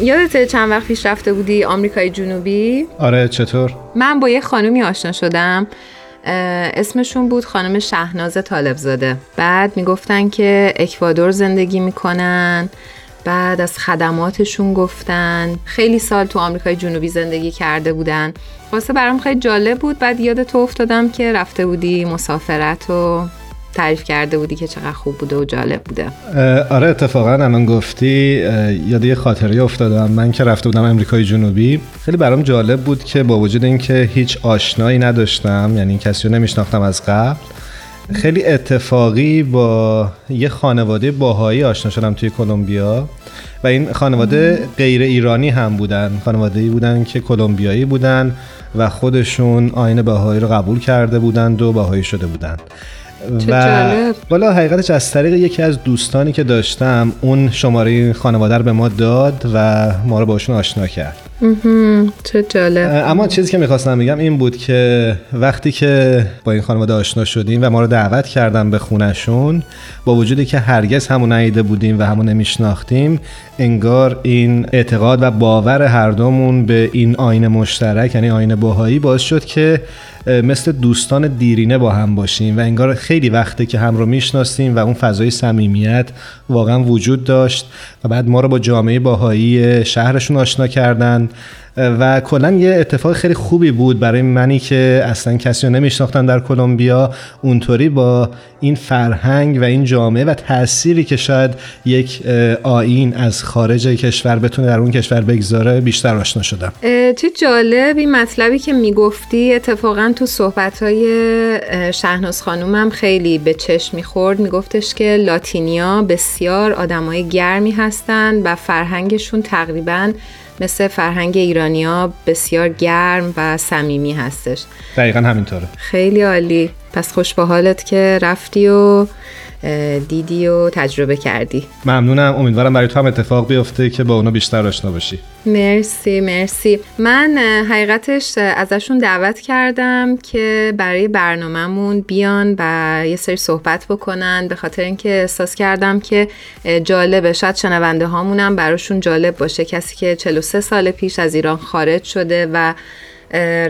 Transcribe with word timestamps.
یادت 0.00 0.44
چند 0.44 0.70
وقت 0.70 0.86
پیش 0.86 1.06
رفته 1.06 1.32
بودی 1.32 1.64
آمریکای 1.64 2.10
جنوبی؟ 2.10 2.86
آره 2.98 3.28
چطور؟ 3.28 3.74
من 3.94 4.20
با 4.20 4.28
یه 4.28 4.40
خانومی 4.40 4.82
آشنا 4.82 5.12
شدم. 5.12 5.66
اسمشون 6.24 7.28
بود 7.28 7.44
خانم 7.44 7.78
شهناز 7.78 8.38
طالبزاده. 8.44 9.16
بعد 9.36 9.76
می‌گفتن 9.76 10.28
که 10.28 10.74
اکوادور 10.76 11.30
زندگی 11.30 11.80
می‌کنن. 11.80 12.68
بعد 13.24 13.60
از 13.60 13.78
خدماتشون 13.78 14.74
گفتن. 14.74 15.56
خیلی 15.64 15.98
سال 15.98 16.26
تو 16.26 16.38
آمریکای 16.38 16.76
جنوبی 16.76 17.08
زندگی 17.08 17.50
کرده 17.50 17.92
بودن. 17.92 18.34
واسه 18.72 18.92
برام 18.92 19.18
خیلی 19.18 19.40
جالب 19.40 19.78
بود. 19.78 19.98
بعد 19.98 20.20
یاد 20.20 20.42
تو 20.42 20.58
افتادم 20.58 21.08
که 21.08 21.32
رفته 21.32 21.66
بودی 21.66 22.04
مسافرت 22.04 22.90
و 22.90 23.22
تعریف 23.74 24.04
کرده 24.04 24.38
بودی 24.38 24.56
که 24.56 24.68
چقدر 24.68 24.92
خوب 24.92 25.18
بوده 25.18 25.36
و 25.36 25.44
جالب 25.44 25.82
بوده. 25.82 26.06
آره 26.70 26.88
اتفاقا 26.88 27.32
الان 27.32 27.66
گفتی 27.66 28.06
یاد 28.88 29.04
یه 29.04 29.14
خاطره 29.14 29.62
افتادم. 29.62 30.10
من 30.10 30.32
که 30.32 30.44
رفته 30.44 30.68
بودم 30.68 30.82
امریکای 30.82 31.24
جنوبی. 31.24 31.80
خیلی 32.04 32.16
برام 32.16 32.42
جالب 32.42 32.80
بود 32.80 33.04
که 33.04 33.22
با 33.22 33.38
وجود 33.38 33.64
اینکه 33.64 34.10
هیچ 34.14 34.38
آشنایی 34.42 34.98
نداشتم 34.98 35.72
یعنی 35.76 35.98
کسی 35.98 36.28
رو 36.28 36.34
نمیشناختم 36.34 36.80
از 36.80 37.02
قبل 37.06 37.38
خیلی 38.12 38.44
اتفاقی 38.44 39.42
با 39.42 40.08
یه 40.30 40.48
خانواده 40.48 41.10
باهایی 41.10 41.64
آشنا 41.64 41.90
شدم 41.90 42.14
توی 42.14 42.30
کلمبیا. 42.30 43.08
و 43.64 43.66
این 43.66 43.92
خانواده 43.92 44.68
غیر 44.76 45.02
ایرانی 45.02 45.48
هم 45.48 45.76
بودن. 45.76 46.20
خانواده 46.24 46.60
ای 46.60 46.68
بودن 46.68 47.04
که 47.04 47.20
کلمبیایی 47.20 47.84
بودن 47.84 48.36
و 48.74 48.88
خودشون 48.88 49.70
آین 49.70 50.02
باهایی 50.02 50.40
رو 50.40 50.48
قبول 50.48 50.78
کرده 50.78 51.18
بودند 51.18 51.62
و 51.62 51.72
باهایی 51.72 52.04
شده 52.04 52.26
بودند. 52.26 52.60
و 53.48 54.14
بالا 54.28 54.52
حقیقتش 54.52 54.90
از 54.90 55.10
طریق 55.10 55.32
یکی 55.34 55.62
از 55.62 55.82
دوستانی 55.82 56.32
که 56.32 56.44
داشتم 56.44 57.12
اون 57.20 57.50
شماره 57.50 58.12
خانواده 58.12 58.56
رو 58.56 58.62
به 58.62 58.72
ما 58.72 58.88
داد 58.88 59.46
و 59.54 59.90
ما 60.06 60.20
رو 60.20 60.26
باشون 60.26 60.56
آشنا 60.56 60.86
کرد. 60.86 61.16
چه 62.24 62.42
جالب. 62.48 63.04
اما 63.06 63.26
چیزی 63.26 63.50
که 63.52 63.58
می‌خواستم 63.58 63.98
بگم 63.98 64.18
این 64.18 64.38
بود 64.38 64.56
که 64.56 65.14
وقتی 65.32 65.72
که 65.72 66.26
با 66.44 66.52
این 66.52 66.62
خانواده 66.62 66.92
آشنا 66.92 67.24
شدیم 67.24 67.62
و 67.62 67.70
ما 67.70 67.80
رو 67.80 67.86
دعوت 67.86 68.26
کردم 68.26 68.70
به 68.70 68.78
خونشون 68.78 69.62
با 70.04 70.14
وجودی 70.14 70.44
که 70.44 70.58
هرگز 70.58 71.06
همون 71.06 71.32
نیده 71.32 71.62
بودیم 71.62 71.98
و 71.98 72.02
همون 72.02 72.28
نمیشناختیم 72.28 73.20
انگار 73.58 74.20
این 74.22 74.66
اعتقاد 74.72 75.22
و 75.22 75.30
باور 75.30 75.82
هر 75.82 76.10
دومون 76.10 76.66
به 76.66 76.90
این 76.92 77.16
آین 77.16 77.48
مشترک 77.48 78.14
یعنی 78.14 78.30
آین 78.30 78.54
باهایی 78.54 78.98
باعث 78.98 79.20
شد 79.20 79.44
که 79.44 79.82
مثل 80.26 80.72
دوستان 80.72 81.28
دیرینه 81.28 81.78
با 81.78 81.90
هم 81.90 82.14
باشیم 82.14 82.56
و 82.56 82.60
انگار 82.60 82.94
خیلی 82.94 83.28
وقته 83.28 83.66
که 83.66 83.78
هم 83.78 83.96
رو 83.96 84.06
می‌شناسیم 84.06 84.76
و 84.76 84.78
اون 84.78 84.94
فضای 84.94 85.30
صمیمیت 85.30 86.08
واقعا 86.48 86.82
وجود 86.82 87.24
داشت 87.24 87.66
و 88.04 88.08
بعد 88.08 88.28
ما 88.28 88.40
رو 88.40 88.48
با 88.48 88.58
جامعه 88.58 88.98
باهایی 88.98 89.84
شهرشون 89.84 90.36
آشنا 90.36 90.66
کردن. 90.66 91.28
و 91.76 92.20
کلا 92.20 92.50
یه 92.50 92.74
اتفاق 92.74 93.12
خیلی 93.12 93.34
خوبی 93.34 93.70
بود 93.70 93.98
برای 93.98 94.22
منی 94.22 94.58
که 94.58 95.02
اصلا 95.06 95.36
کسی 95.36 95.66
رو 95.66 95.72
نمیشناختن 95.72 96.26
در 96.26 96.40
کلمبیا. 96.40 97.10
اونطوری 97.42 97.88
با 97.88 98.30
این 98.60 98.74
فرهنگ 98.74 99.60
و 99.60 99.64
این 99.64 99.84
جامعه 99.84 100.24
و 100.24 100.34
تأثیری 100.34 101.04
که 101.04 101.16
شاید 101.16 101.50
یک 101.84 102.22
آین 102.62 103.14
از 103.14 103.44
خارج 103.44 103.86
کشور 103.86 104.38
بتونه 104.38 104.68
در 104.68 104.78
اون 104.78 104.90
کشور 104.90 105.20
بگذاره 105.20 105.80
بیشتر 105.80 106.16
آشنا 106.16 106.42
شدم. 106.42 106.72
چه 107.16 107.30
جالب. 107.40 107.98
این 107.98 108.10
مطلبی 108.10 108.58
که 108.58 108.72
می‌گفتی 108.72 109.54
اتفاقا 109.54 110.12
تو 110.16 110.26
صحبتهای 110.26 111.04
شهناز 111.92 112.42
خانومم 112.42 112.90
خیلی 112.90 113.38
به 113.38 113.54
چشم 113.54 113.96
می‌خورد. 113.96 114.40
میگفتش 114.40 114.94
که 114.94 115.16
لاتینیا 115.16 116.02
بسیار 116.02 116.72
آدمای 116.72 117.28
گرمی 117.28 117.70
هستن 117.70 118.42
و 118.42 118.54
فرهنگشون 118.54 119.42
تقریبا 119.42 120.12
مثل 120.60 120.88
فرهنگ 120.88 121.36
ایرانیا 121.36 122.12
بسیار 122.26 122.68
گرم 122.68 123.34
و 123.36 123.56
صمیمی 123.56 124.12
هستش. 124.12 124.64
دقیقا 124.96 125.20
همینطوره. 125.20 125.68
خیلی 125.76 126.22
عالی. 126.22 126.70
پس 126.92 127.12
خوش 127.12 127.34
به 127.34 127.44
حالت 127.44 127.86
که 127.86 128.18
رفتی 128.22 128.68
و 128.68 129.06
دیدی 130.08 130.48
و 130.48 130.70
تجربه 130.70 131.16
کردی. 131.16 131.66
ممنونم. 131.84 132.34
امیدوارم 132.34 132.72
برای 132.72 132.88
تو 132.88 132.98
هم 132.98 133.06
اتفاق 133.06 133.48
بیفته 133.48 133.90
که 133.90 134.04
با 134.04 134.14
اونا 134.14 134.30
بیشتر 134.30 134.66
آشنا 134.66 134.90
باشی. 134.90 135.18
مرسی 135.46 136.20
مرسی. 136.20 136.80
من 136.98 137.38
حقیقتش 137.70 138.38
ازشون 138.38 138.98
دعوت 138.98 139.40
کردم 139.40 140.16
که 140.16 140.74
برای 140.76 141.08
برنامهمون 141.08 142.00
بیان 142.00 142.56
و 142.58 143.02
یه 143.06 143.16
سری 143.16 143.36
صحبت 143.36 143.86
بکنن. 143.88 144.48
به 144.48 144.54
خاطر 144.54 144.82
اینکه 144.82 145.08
احساس 145.08 145.54
کردم 145.54 146.00
که 146.00 146.28
جالبه. 146.84 147.32
شاید 147.32 147.56
شنونده 147.56 148.06
هامونم 148.06 148.56
براشون 148.56 149.00
جالب 149.00 149.36
باشه. 149.36 149.64
کسی 149.64 149.96
که 149.96 150.16
43 150.16 150.60
سال 150.60 150.90
پیش 150.90 151.18
از 151.18 151.34
ایران 151.34 151.56
خارج 151.56 152.04
شده 152.04 152.48
و 152.52 152.74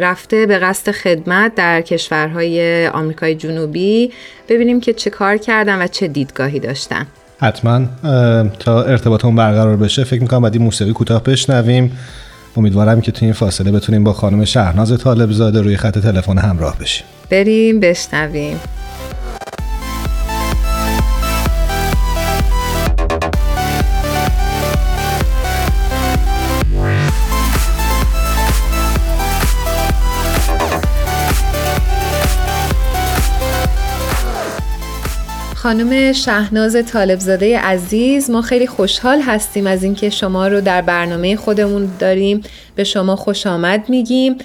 رفته 0.01 0.47
به 0.47 0.59
قصد 0.59 0.91
خدمت 0.91 1.55
در 1.55 1.81
کشورهای 1.81 2.87
آمریکای 2.87 3.35
جنوبی. 3.35 4.11
ببینیم 4.49 4.81
که 4.81 4.93
چه 4.93 5.11
کار 5.11 5.37
کردن 5.37 5.83
و 5.83 5.87
چه 5.87 6.09
دیدگاهی 6.09 6.59
داشتن. 6.59 7.07
حتما 7.41 7.81
تا 8.59 8.83
ارتباطمون 8.83 9.37
برقرار 9.37 9.77
بشه 9.77 10.05
فکر 10.05 10.23
می‌کنم 10.23 10.43
بعد 10.43 10.55
این 10.55 10.63
موسیقی 10.63 10.93
کوتاه 10.93 11.23
بشنویم. 11.23 11.99
امیدوارم 12.57 13.01
که 13.01 13.13
تو 13.13 13.25
این 13.25 13.35
فاصله 13.35 13.73
بتونیم 13.73 14.05
با 14.05 14.13
خانم 14.13 14.45
شهرناز 14.45 14.99
طالبزاده 14.99 15.61
روی 15.61 15.77
خط 15.77 15.99
تلفن 15.99 16.39
همراه 16.39 16.79
بشیم. 16.79 17.07
بریم 17.31 17.81
بشنویم. 17.81 18.61
خانم 35.65 36.13
شهناز 36.13 36.77
طالبزاده 36.93 37.59
عزیز 37.59 38.31
ما 38.31 38.43
خیلی 38.43 38.67
خوشحال 38.67 39.21
هستیم 39.21 39.67
از 39.67 39.83
اینکه 39.83 40.11
شما 40.11 40.49
رو 40.49 40.61
در 40.61 40.83
برنامه 40.83 41.37
خودمون 41.37 41.89
داریم 41.99 42.41
به 42.75 42.85
شما 42.85 43.17
خوش 43.17 43.47
آمد 43.47 43.89
میگیم. 43.89 44.37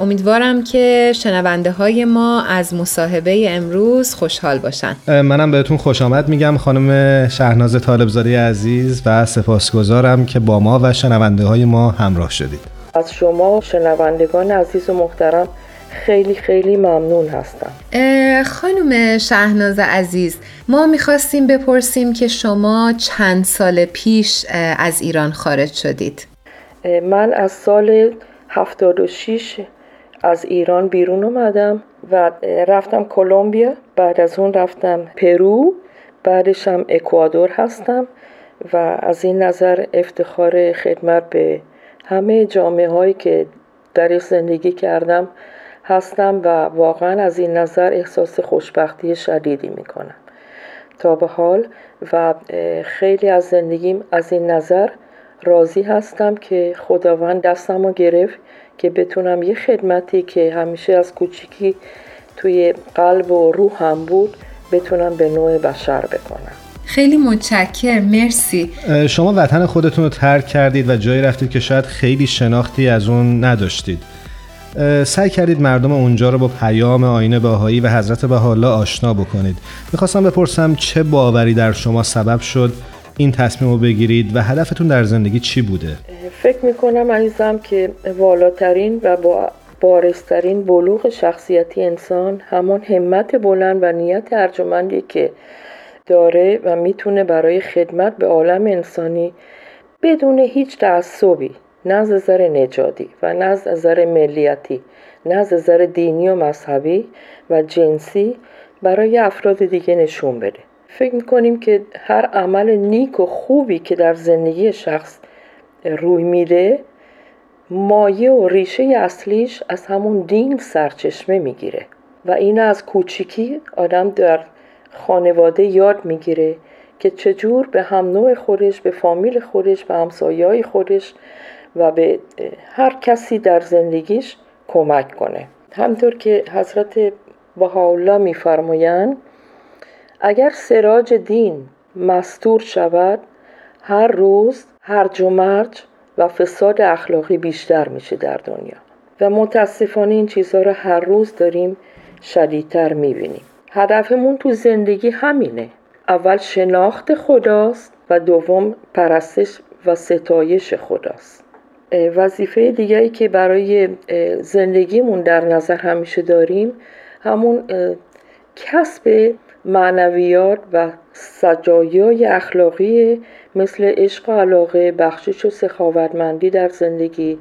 امیدوارم 0.00 0.64
که 0.64 1.12
شنونده 1.16 1.70
های 1.70 2.04
ما 2.04 2.42
از 2.42 2.74
مصاحبه 2.74 3.50
امروز 3.50 4.14
خوشحال 4.14 4.58
باشن. 4.58 4.96
منم 5.06 5.50
بهتون 5.50 5.76
خوش 5.76 6.02
آمد 6.02 6.28
میگم 6.28 6.56
خانم 6.56 7.28
شهناز 7.28 7.80
طالبزاده 7.80 8.40
عزیز 8.40 9.02
و 9.06 9.26
سپاسگزارم 9.26 10.26
که 10.26 10.40
با 10.40 10.60
ما 10.60 10.80
و 10.82 10.92
شنونده 10.92 11.44
های 11.44 11.64
ما 11.64 11.90
همراه 11.90 12.30
شدید. 12.30 12.60
از 12.94 13.12
شما 13.12 13.60
شنوندگان 13.64 14.50
عزیز 14.50 14.90
و 14.90 14.94
محترم 14.94 15.48
خیلی 15.92 16.34
خیلی 16.34 16.76
ممنون 16.76 17.28
هستم. 17.28 17.72
خانم 18.42 19.18
شهناز 19.18 19.78
عزیز 19.78 20.36
ما 20.68 20.86
می‌خواستیم 20.86 21.46
بپرسیم 21.46 22.12
که 22.12 22.28
شما 22.28 22.92
چند 22.98 23.44
سال 23.44 23.84
پیش 23.84 24.46
از 24.78 25.02
ایران 25.02 25.32
خارج 25.32 25.72
شدید؟ 25.72 26.26
من 27.02 27.32
از 27.32 27.52
سال 27.52 28.14
76 28.48 29.60
از 30.22 30.44
ایران 30.44 30.88
بیرون 30.88 31.24
اومدم 31.24 31.82
و 32.10 32.30
رفتم 32.68 33.04
کلمبیا 33.04 33.72
بعد 33.96 34.20
از 34.20 34.38
اون 34.38 34.52
رفتم 34.52 35.04
پرو 35.16 35.74
بعدش 36.24 36.68
هم 36.68 36.84
اکوادور 36.88 37.50
هستم 37.50 38.06
و 38.72 38.76
از 39.02 39.24
این 39.24 39.42
نظر 39.42 39.84
افتخار 39.94 40.72
خدمت 40.72 41.30
به 41.30 41.60
همه 42.04 42.46
جامعه 42.46 42.88
هایی 42.88 43.14
که 43.14 43.46
در 43.94 44.18
زندگی 44.18 44.72
کردم 44.72 45.28
هستم 45.84 46.40
و 46.44 46.48
واقعا 46.64 47.22
از 47.22 47.38
این 47.38 47.56
نظر 47.56 47.92
احساس 47.92 48.40
خوشبختی 48.40 49.16
شدیدی 49.16 49.68
می‌کنم. 49.68 50.14
تا 50.98 51.14
به 51.14 51.26
حال 51.26 51.66
و 52.12 52.34
خیلی 52.84 53.28
از 53.28 53.44
زندگیم 53.44 54.00
از 54.12 54.32
این 54.32 54.50
نظر 54.50 54.88
راضی 55.42 55.82
هستم 55.82 56.34
که 56.34 56.74
خداوند 56.78 57.42
دستم 57.42 57.86
رو 57.86 57.92
گرفت 57.92 58.38
که 58.78 58.90
بتونم 58.90 59.42
یه 59.42 59.54
خدمتی 59.54 60.22
که 60.22 60.52
همیشه 60.54 60.92
از 60.92 61.14
کوچیکی 61.14 61.76
توی 62.36 62.74
قلب 62.94 63.30
و 63.30 63.52
روح 63.52 63.72
هم 63.84 64.04
بود 64.04 64.36
بتونم 64.72 65.16
به 65.16 65.28
نوع 65.28 65.58
بشر 65.58 66.00
بکنم. 66.00 66.52
خیلی 66.84 67.16
متشکر 67.16 68.00
مرسی. 68.00 68.72
شما 69.08 69.34
وطن 69.36 69.66
خودتون 69.66 70.04
رو 70.04 70.10
ترک 70.10 70.46
کردید 70.46 70.88
و 70.88 70.96
جایی 70.96 71.22
رفتید 71.22 71.50
که 71.50 71.60
شاید 71.60 71.84
خیلی 71.84 72.26
شناختی 72.26 72.88
از 72.88 73.08
اون 73.08 73.44
نداشتید. 73.44 74.02
سعی 75.04 75.30
کردید 75.30 75.60
مردم 75.60 75.92
اونجا 75.92 76.30
رو 76.30 76.38
با 76.38 76.48
پیام 76.48 77.04
آینه 77.04 77.38
باهایی 77.38 77.80
و 77.80 77.88
حضرت 77.88 78.24
بهاءالله 78.24 78.66
آشنا 78.66 79.14
بکنید 79.14 79.56
می‌خواستم 79.92 80.24
بپرسم 80.24 80.74
چه 80.74 81.02
باوری 81.02 81.54
در 81.54 81.72
شما 81.72 82.02
سبب 82.02 82.40
شد 82.40 82.72
این 83.16 83.32
تصمیم 83.32 83.70
رو 83.70 83.78
بگیرید 83.78 84.36
و 84.36 84.42
هدفتون 84.42 84.88
در 84.88 85.04
زندگی 85.04 85.40
چی 85.40 85.62
بوده؟ 85.62 85.96
فکر 86.42 86.64
می‌کنم 86.66 87.12
عزیزم 87.12 87.58
که 87.58 87.90
والاترین 88.18 89.00
و 89.02 89.16
با 89.16 89.50
بارسترین 89.80 90.64
بلوغ 90.64 91.08
شخصیتی 91.08 91.82
انسان 91.82 92.40
همان 92.50 92.82
همت 92.82 93.36
بلند 93.36 93.82
و 93.82 93.92
نیت 93.92 94.28
ارجمندی 94.32 95.04
که 95.08 95.32
داره 96.06 96.60
و 96.64 96.76
می‌تونه 96.76 97.24
برای 97.24 97.60
خدمت 97.60 98.16
به 98.16 98.26
عالم 98.26 98.66
انسانی 98.66 99.32
بدون 100.02 100.38
هیچ 100.38 100.78
تعصبی 100.78 101.50
نه 101.84 101.94
از 101.94 102.10
نظر 102.10 102.48
نجادی 102.48 103.10
و 103.22 103.34
نه 103.34 103.44
از 103.44 103.68
نظر 103.68 104.04
ملیتی 104.04 104.82
نه 105.26 105.34
از 105.34 105.52
نظر 105.52 105.78
دینی 105.78 106.28
و 106.28 106.34
مذهبی 106.34 107.08
و 107.50 107.62
جنسی 107.62 108.36
برای 108.82 109.18
افراد 109.18 109.64
دیگه 109.64 109.94
نشون 109.94 110.38
بده. 110.38 110.58
فکر 110.88 111.14
می‌کنیم 111.14 111.60
که 111.60 111.82
هر 112.00 112.26
عمل 112.26 112.70
نیک 112.70 113.20
و 113.20 113.26
خوبی 113.26 113.78
که 113.78 113.94
در 113.94 114.14
زندگی 114.14 114.72
شخص 114.72 115.18
روی 115.84 116.22
میده 116.22 116.78
مایه 117.70 118.32
و 118.32 118.48
ریشه 118.48 118.82
اصلیش 118.82 119.62
از 119.68 119.86
همون 119.86 120.20
دین 120.20 120.58
سرچشمه 120.58 121.38
می‌گیره 121.38 121.86
و 122.24 122.30
این 122.30 122.60
از 122.60 122.86
کوچیکی 122.86 123.60
آدم 123.76 124.10
در 124.10 124.40
خانواده 124.90 125.62
یاد 125.62 126.04
می‌گیره 126.04 126.56
که 126.98 127.10
چجور 127.10 127.66
به 127.66 127.82
هم 127.82 128.12
نوع 128.12 128.34
خودش 128.34 128.80
به 128.80 128.90
فامیل 128.90 129.40
خودش 129.40 129.84
به 129.84 129.94
همسایه 129.94 130.62
خودش 130.62 131.14
و 131.76 131.90
به 131.90 132.18
هر 132.72 132.96
کسی 133.00 133.38
در 133.38 133.60
زندگیش 133.60 134.36
کمک 134.68 135.16
کنه. 135.16 135.48
همطور 135.72 136.14
که 136.14 136.44
حضرت 136.52 137.12
بهاءالله 137.56 138.18
میفرمایند 138.18 139.16
اگر 140.20 140.50
سراج 140.50 141.14
دین 141.14 141.68
مستور 141.96 142.60
شود 142.60 143.20
هر 143.82 144.06
روز 144.06 144.64
هر 144.82 145.08
جمرج 145.08 145.82
و 146.18 146.28
فساد 146.28 146.80
اخلاقی 146.80 147.38
بیشتر 147.38 147.88
میشه 147.88 148.16
در 148.16 148.36
دنیا. 148.36 148.76
و 149.20 149.30
متاسفانه 149.30 150.14
این 150.14 150.26
چیزها 150.26 150.62
رو 150.62 150.72
هر 150.72 151.00
روز 151.00 151.36
داریم 151.36 151.76
شدیدتر 152.22 152.92
می‌بینیم. 152.92 153.42
هدفمون 153.70 154.36
تو 154.36 154.52
زندگی 154.52 155.10
همینه. 155.10 155.68
اول 156.08 156.36
شناخت 156.36 157.14
خداست 157.14 157.92
و 158.10 158.20
دوم 158.20 158.74
پرستش 158.94 159.58
و 159.86 159.94
ستایش 159.94 160.74
خداست. 160.74 161.49
وظیفه 161.92 162.72
دیگری 162.72 163.08
که 163.08 163.28
برای 163.28 163.88
زندگیمون 164.40 165.22
در 165.22 165.44
نظر 165.44 165.76
همیشه 165.76 166.22
داریم 166.22 166.72
همون 167.20 167.64
کسب 168.56 169.34
معنویات 169.64 170.58
و 170.72 170.90
سجایای 171.12 172.26
اخلاقی 172.26 173.20
مثل 173.54 173.84
عشق 173.84 174.28
و 174.28 174.32
علاقه 174.32 174.92
بخشش 174.92 175.44
و 175.44 175.50
سخاوتمندی 175.50 176.50
در 176.50 176.68
زندگی 176.68 177.38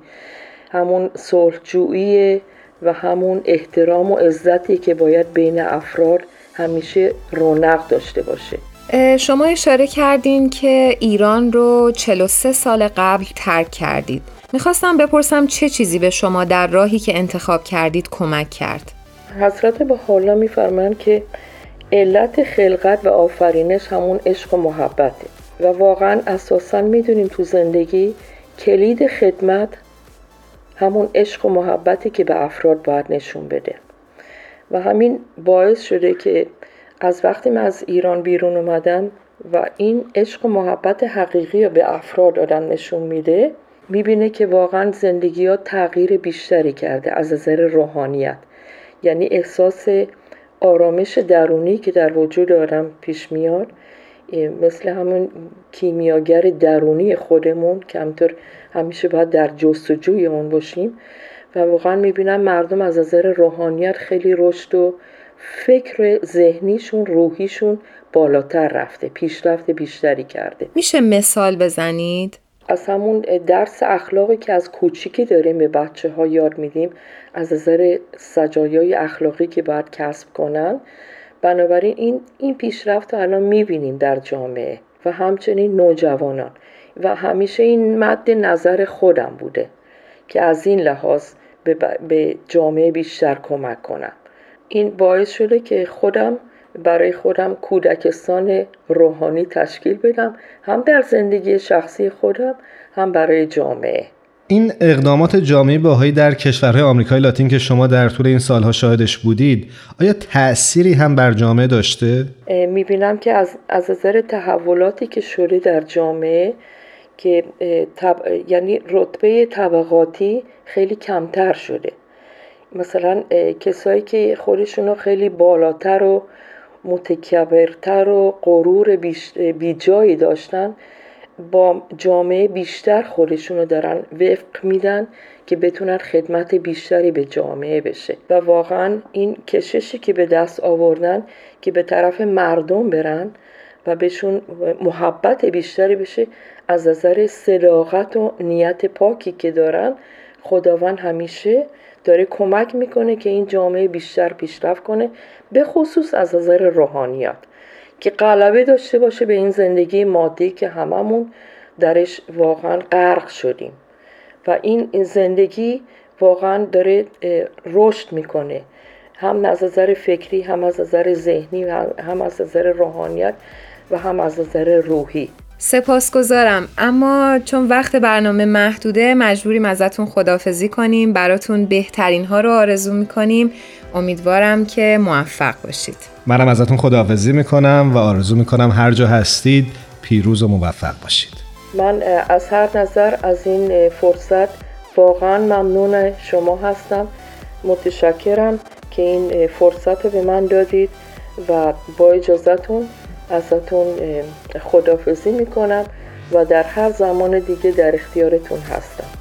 همون 0.71 1.09
صلحجویی 1.15 2.41
و 2.81 2.93
همون 2.93 3.41
احترام 3.45 4.11
و 4.11 4.15
عزتی 4.15 4.77
که 4.77 4.93
باید 4.93 5.33
بین 5.33 5.59
افراد 5.61 6.19
همیشه 6.53 7.11
رونق 7.31 7.87
داشته 7.87 8.21
باشه. 8.21 8.57
شما 9.17 9.45
اشاره 9.45 9.87
کردین 9.87 10.49
که 10.49 10.97
ایران 10.99 11.51
رو 11.51 11.91
43 11.91 12.53
سال 12.53 12.87
قبل 12.87 13.25
ترک 13.35 13.71
کردید. 13.71 14.38
می‌خواستم 14.53 14.97
بپرسم 14.97 15.47
چه 15.47 15.69
چیزی 15.69 15.99
به 15.99 16.09
شما 16.09 16.43
در 16.43 16.67
راهی 16.67 16.99
که 16.99 17.17
انتخاب 17.17 17.63
کردید 17.63 18.07
کمک 18.11 18.49
کرد؟ 18.49 18.91
حضرت 19.39 19.83
با 19.83 19.95
حالا 20.07 20.35
میفرمایند 20.35 20.99
که 20.99 21.23
علت 21.91 22.43
خلقت 22.43 23.05
و 23.05 23.09
آفرینش 23.09 23.87
همون 23.87 24.19
عشق 24.25 24.53
و 24.53 24.57
محبته 24.57 25.27
و 25.59 25.67
واقعا 25.67 26.21
اساسا 26.27 26.81
می‌دونیم 26.81 27.27
تو 27.27 27.43
زندگی 27.43 28.15
کلید 28.59 29.07
خدمت 29.07 29.69
همون 30.75 31.09
عشق 31.15 31.45
و 31.45 31.49
محبتی 31.49 32.09
که 32.09 32.23
به 32.23 32.43
افراد 32.43 32.83
باید 32.83 33.05
نشون 33.09 33.47
بده. 33.47 33.75
و 34.71 34.81
همین 34.81 35.19
باعث 35.45 35.81
شده 35.81 36.13
که 36.13 36.47
از 37.01 37.21
وقتی 37.23 37.49
من 37.49 37.61
از 37.61 37.83
ایران 37.87 38.21
بیرون 38.21 38.57
اومدم 38.57 39.11
و 39.53 39.65
این 39.77 40.05
عشق 40.15 40.45
و 40.45 40.49
محبت 40.49 41.03
حقیقی 41.03 41.63
رو 41.63 41.69
به 41.69 41.93
افراد 41.93 42.39
آدم 42.39 42.69
نشون 42.69 43.01
میده 43.01 43.51
می‌بینه 43.89 44.29
که 44.29 44.45
واقعا 44.45 44.91
زندگی 44.91 45.45
ها 45.47 45.57
تغییر 45.57 46.17
بیشتری 46.17 46.73
کرده 46.73 47.17
از 47.17 47.33
نظر 47.33 47.55
روحانیت. 47.55 48.37
یعنی 49.03 49.27
احساس 49.31 49.87
آرامش 50.59 51.17
درونی 51.17 51.77
که 51.77 51.91
در 51.91 52.17
وجود 52.17 52.51
آدم 52.51 52.91
پیش 53.01 53.31
میاد 53.31 53.67
مثل 54.61 54.89
همون 54.89 55.29
کیمیاگر 55.71 56.41
درونی 56.41 57.15
خودمون 57.15 57.79
که 57.87 57.99
همطور 57.99 58.35
همیشه 58.73 59.07
باید 59.07 59.29
در 59.29 59.47
جستجوی 59.47 60.25
اون 60.25 60.49
باشیم. 60.49 60.97
و 61.55 61.59
واقعا 61.59 61.95
می‌بینم 61.95 62.41
مردم 62.41 62.81
از 62.81 62.97
نظر 62.97 63.21
روحانیت 63.21 63.97
خیلی 63.97 64.35
رشد 64.37 64.75
و 64.75 64.95
فکر 65.37 66.25
ذهنیشون 66.25 67.05
روحیشون 67.05 67.79
بالاتر 68.13 68.67
رفته 68.67 69.09
پیشرفت 69.09 69.71
بیشتری 69.71 70.23
کرده. 70.23 70.67
میشه 70.75 71.01
مثال 71.01 71.55
بزنید؟ 71.55 72.39
از 72.69 72.85
همون 72.85 73.19
درس 73.47 73.83
اخلاقی 73.83 74.37
که 74.37 74.53
از 74.53 74.71
کوچیکی 74.71 75.25
داریم 75.25 75.57
به 75.57 75.67
بچه 75.67 76.09
ها 76.09 76.27
یاد 76.27 76.57
میدیم 76.57 76.89
از 77.33 77.53
نظر 77.53 77.97
سجایای 78.17 78.93
اخلاقی 78.93 79.47
که 79.47 79.61
باید 79.61 79.89
کسب 79.89 80.33
کنن. 80.33 80.79
بنابراین 81.41 81.93
این, 81.97 82.21
این 82.37 82.55
پیشرفت 82.57 83.13
رو 83.13 83.19
الان 83.19 83.43
می‌بینیم 83.43 83.97
در 83.97 84.15
جامعه 84.15 84.79
و 85.05 85.11
همچنین 85.11 85.75
نوجوانان. 85.75 86.51
و 87.03 87.15
همیشه 87.15 87.63
این 87.63 87.99
مد 87.99 88.31
نظر 88.31 88.85
خودم 88.85 89.35
بوده 89.39 89.69
که 90.27 90.41
از 90.41 90.67
این 90.67 90.79
لحاظ 90.79 91.33
به, 91.63 91.73
به 92.07 92.35
جامعه 92.47 92.91
بیشتر 92.91 93.35
کمک 93.35 93.81
کنم. 93.81 94.13
این 94.67 94.89
باعث 94.89 95.29
شده 95.31 95.59
که 95.59 95.85
خودم 95.85 96.37
برای 96.83 97.11
خودم 97.11 97.53
کودکستان 97.53 98.65
روحانی 98.87 99.45
تشکیل 99.45 99.97
بدم 99.97 100.35
هم 100.63 100.81
در 100.81 101.01
زندگی 101.01 101.59
شخصی 101.59 102.09
خودم 102.09 102.55
هم 102.95 103.11
برای 103.11 103.45
جامعه 103.45 104.05
این 104.47 104.71
اقدامات 104.81 105.35
جامعه 105.35 105.77
باهایی 105.77 106.11
در 106.11 106.33
کشورهای 106.33 106.81
آمریکای 106.81 107.19
لاتین 107.19 107.47
که 107.47 107.59
شما 107.59 107.87
در 107.87 108.09
طول 108.09 108.27
این 108.27 108.39
سالها 108.39 108.71
شاهدش 108.71 109.17
بودید 109.17 109.71
آیا 110.01 110.13
تأثیری 110.13 110.93
هم 110.93 111.15
بر 111.15 111.31
جامعه 111.33 111.67
داشته؟ 111.67 112.25
می‌بینم 112.47 113.17
که 113.17 113.33
از, 113.33 113.57
از 113.69 113.91
نظر 113.91 114.21
تحولاتی 114.21 115.07
که 115.07 115.21
شده 115.21 115.59
در 115.59 115.81
جامعه 115.81 116.53
که 117.17 117.43
یعنی 118.47 118.81
رتبه 118.89 119.45
طبقاتی 119.45 120.43
خیلی 120.65 120.95
کمتر 120.95 121.53
شده 121.53 121.91
مثلا 122.75 123.23
کسایی 123.59 124.01
که 124.01 124.37
خودشون 124.39 124.95
خیلی 124.95 125.29
بالاتر 125.29 126.03
و 126.03 126.23
متکبرتر 126.83 128.09
و 128.09 128.31
غرور 128.41 128.95
بیجایی 129.59 130.15
داشتن 130.15 130.75
با 131.51 131.81
جامعه 131.97 132.47
بیشتر 132.47 133.01
خودشونو 133.01 133.65
دارن 133.65 134.03
وفق 134.19 134.63
میدن 134.63 135.07
که 135.45 135.55
بتونن 135.55 135.97
خدمت 135.97 136.55
بیشتری 136.55 137.11
به 137.11 137.25
جامعه 137.25 137.81
بشه. 137.81 138.17
و 138.29 138.33
واقعا 138.33 138.97
این 139.11 139.37
کششی 139.47 139.99
که 139.99 140.13
به 140.13 140.25
دست 140.25 140.59
آوردن 140.59 141.23
که 141.61 141.71
به 141.71 141.83
طرف 141.83 142.21
مردم 142.21 142.89
برن 142.89 143.31
و 143.87 143.95
بهشون 143.95 144.41
محبت 144.81 145.45
بیشتری 145.45 145.95
بشه 145.95 146.27
از 146.67 146.87
نظر 146.87 147.27
صداقت 147.27 148.15
و 148.15 148.31
نیت 148.39 148.85
پاکی 148.85 149.31
که 149.31 149.51
دارن 149.51 149.95
خداوند 150.41 150.99
همیشه 150.99 151.65
داره 152.03 152.25
کمک 152.25 152.75
می‌کنه 152.75 153.15
که 153.15 153.29
این 153.29 153.45
جامعه 153.45 153.87
بیشتر 153.87 154.33
پیشرفت 154.33 154.83
کنه 154.83 155.09
به 155.51 155.63
خصوص 155.63 156.13
از 156.13 156.35
نظر 156.35 156.69
روحانیت 156.69 157.37
که 157.99 158.09
غلبه 158.09 158.63
داشته 158.63 158.99
باشه 158.99 159.25
به 159.25 159.33
این 159.33 159.49
زندگی 159.49 160.03
مادی 160.03 160.51
که 160.51 160.67
هممون 160.67 161.31
درش 161.79 162.21
واقعا 162.37 162.79
غرق 162.91 163.27
شدیم. 163.27 163.71
و 164.47 164.59
این 164.61 165.03
زندگی 165.03 165.81
واقعا 166.21 166.65
داره 166.65 167.05
رشد 167.65 168.11
می‌کنه. 168.11 168.61
هم 169.15 169.45
از 169.45 169.63
نظر 169.63 169.93
فکری 169.93 170.41
هم 170.41 170.63
از 170.63 170.79
نظر 170.79 171.13
ذهنی 171.13 171.63
هم 171.99 172.21
از 172.21 172.41
نظر 172.41 172.71
روحانیت 172.71 173.33
و 173.91 173.97
هم 173.97 174.19
از 174.19 174.39
نظر 174.39 174.81
روحی. 174.81 175.29
سپاسگزارم. 175.61 176.67
اما 176.77 177.39
چون 177.45 177.67
وقت 177.67 177.95
برنامه 177.95 178.45
محدوده 178.45 179.13
مجبوریم 179.13 179.65
ازتون 179.65 180.05
خدافزی 180.05 180.69
کنیم 180.69 181.13
براتون 181.13 181.65
بهترین 181.65 182.25
ها 182.25 182.41
رو 182.41 182.51
آرزو 182.51 182.93
می‌کنیم. 182.93 183.51
امیدوارم 183.95 184.65
که 184.65 184.97
موفق 185.01 185.55
باشید. 185.63 185.97
منم 186.27 186.47
ازتون 186.47 186.77
خداحافظی 186.77 187.31
می‌کنم 187.31 187.91
و 187.93 187.97
آرزو 187.97 188.35
می‌کنم 188.35 188.71
هر 188.71 188.91
جا 188.91 189.07
هستید 189.07 189.67
پیروز 190.01 190.43
و 190.43 190.47
موفق 190.47 190.93
باشید. 191.01 191.33
من 191.73 192.01
از 192.29 192.47
هر 192.47 192.77
نظر 192.77 193.15
از 193.23 193.47
این 193.47 193.89
فرصت 193.89 194.49
واقعا 194.97 195.37
ممنون 195.37 196.11
شما 196.31 196.55
هستم. 196.57 197.07
متشکرم 197.63 198.59
که 198.91 199.01
این 199.01 199.47
فرصت 199.47 200.07
به 200.07 200.21
من 200.21 200.45
دادید 200.45 200.89
و 201.49 201.73
با 201.97 202.11
اجازتون 202.11 202.87
ازتون 203.29 203.85
خدافزی 204.61 205.31
می‌کنم 205.31 205.85
و 206.33 206.45
در 206.45 206.63
هر 206.63 206.91
زمان 206.91 207.39
دیگه 207.39 207.71
در 207.71 207.95
اختیارتون 207.95 208.59
هستم. 208.59 209.18